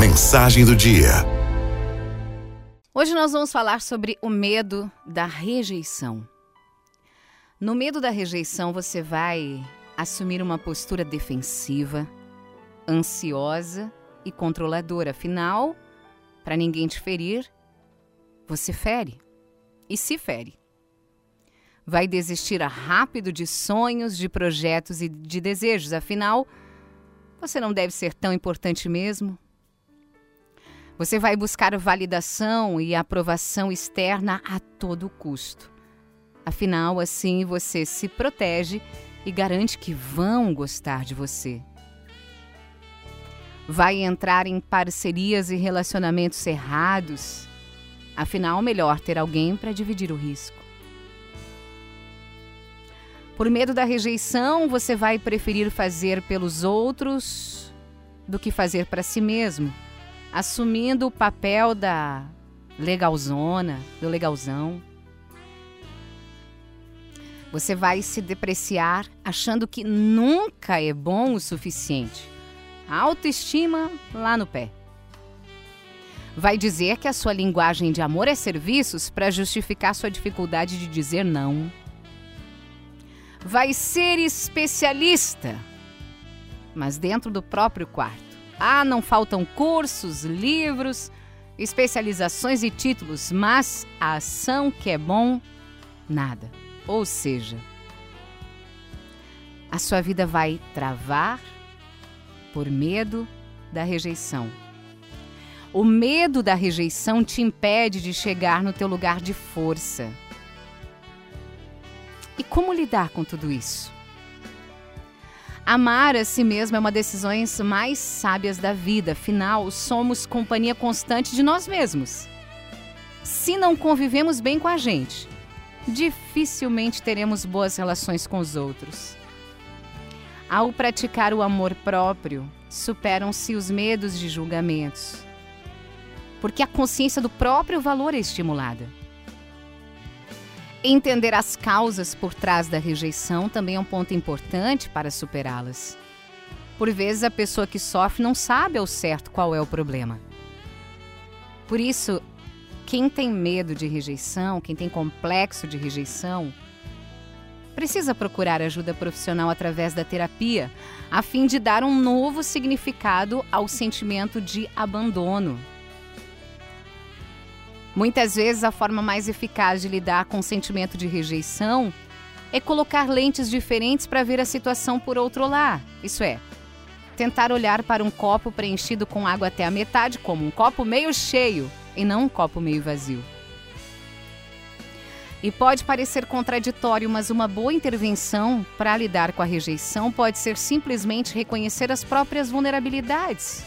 [0.00, 1.10] Mensagem do dia.
[2.94, 6.26] Hoje nós vamos falar sobre o medo da rejeição.
[7.60, 9.62] No medo da rejeição, você vai
[9.98, 12.08] assumir uma postura defensiva,
[12.88, 13.92] ansiosa
[14.24, 15.10] e controladora.
[15.10, 15.76] Afinal,
[16.42, 17.44] para ninguém te ferir,
[18.48, 19.20] você fere
[19.86, 20.58] e se fere.
[21.86, 25.92] Vai desistir rápido de sonhos, de projetos e de desejos.
[25.92, 26.48] Afinal,
[27.38, 29.38] você não deve ser tão importante mesmo.
[31.00, 35.72] Você vai buscar validação e aprovação externa a todo custo.
[36.44, 38.82] Afinal, assim você se protege
[39.24, 41.62] e garante que vão gostar de você.
[43.66, 47.48] Vai entrar em parcerias e relacionamentos errados.
[48.14, 50.58] Afinal, melhor ter alguém para dividir o risco.
[53.38, 57.72] Por medo da rejeição, você vai preferir fazer pelos outros
[58.28, 59.72] do que fazer para si mesmo
[60.32, 62.24] assumindo o papel da
[62.78, 64.82] legalzona, do legalzão.
[67.52, 72.28] Você vai se depreciar achando que nunca é bom o suficiente.
[72.88, 74.70] Autoestima lá no pé.
[76.36, 80.86] Vai dizer que a sua linguagem de amor é serviços para justificar sua dificuldade de
[80.86, 81.70] dizer não.
[83.44, 85.58] Vai ser especialista,
[86.74, 88.29] mas dentro do próprio quarto.
[88.62, 91.10] Ah, não faltam cursos, livros,
[91.58, 95.40] especializações e títulos, mas a ação que é bom,
[96.06, 96.50] nada.
[96.86, 97.56] Ou seja,
[99.70, 101.40] a sua vida vai travar
[102.52, 103.26] por medo
[103.72, 104.50] da rejeição.
[105.72, 110.12] O medo da rejeição te impede de chegar no teu lugar de força.
[112.36, 113.90] E como lidar com tudo isso?
[115.64, 120.74] Amar a si mesmo é uma das decisões mais sábias da vida, afinal, somos companhia
[120.74, 122.28] constante de nós mesmos.
[123.22, 125.28] Se não convivemos bem com a gente,
[125.86, 129.16] dificilmente teremos boas relações com os outros.
[130.48, 135.24] Ao praticar o amor próprio, superam-se os medos de julgamentos,
[136.40, 138.99] porque a consciência do próprio valor é estimulada.
[140.82, 145.96] Entender as causas por trás da rejeição também é um ponto importante para superá-las.
[146.78, 150.18] Por vezes, a pessoa que sofre não sabe ao certo qual é o problema.
[151.68, 152.22] Por isso,
[152.86, 156.50] quem tem medo de rejeição, quem tem complexo de rejeição,
[157.74, 160.70] precisa procurar ajuda profissional através da terapia,
[161.10, 165.60] a fim de dar um novo significado ao sentimento de abandono
[167.94, 171.92] Muitas vezes, a forma mais eficaz de lidar com o sentimento de rejeição
[172.52, 175.82] é colocar lentes diferentes para ver a situação por outro lado.
[176.02, 176.38] Isso é,
[177.16, 181.12] tentar olhar para um copo preenchido com água até a metade como um copo meio
[181.12, 183.22] cheio e não um copo meio vazio.
[185.42, 190.56] E pode parecer contraditório, mas uma boa intervenção para lidar com a rejeição pode ser
[190.56, 193.64] simplesmente reconhecer as próprias vulnerabilidades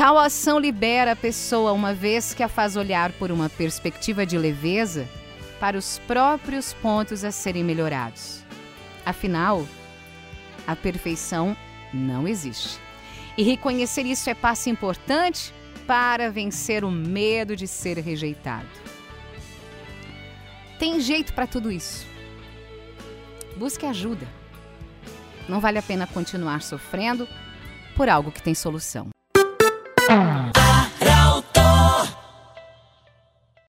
[0.00, 4.38] Tal ação libera a pessoa, uma vez que a faz olhar por uma perspectiva de
[4.38, 5.06] leveza
[5.60, 8.42] para os próprios pontos a serem melhorados.
[9.04, 9.68] Afinal,
[10.66, 11.54] a perfeição
[11.92, 12.80] não existe.
[13.36, 15.52] E reconhecer isso é passo importante
[15.86, 18.70] para vencer o medo de ser rejeitado.
[20.78, 22.06] Tem jeito para tudo isso.
[23.54, 24.26] Busque ajuda.
[25.46, 27.28] Não vale a pena continuar sofrendo
[27.94, 29.10] por algo que tem solução.
[30.10, 30.59] Sounds.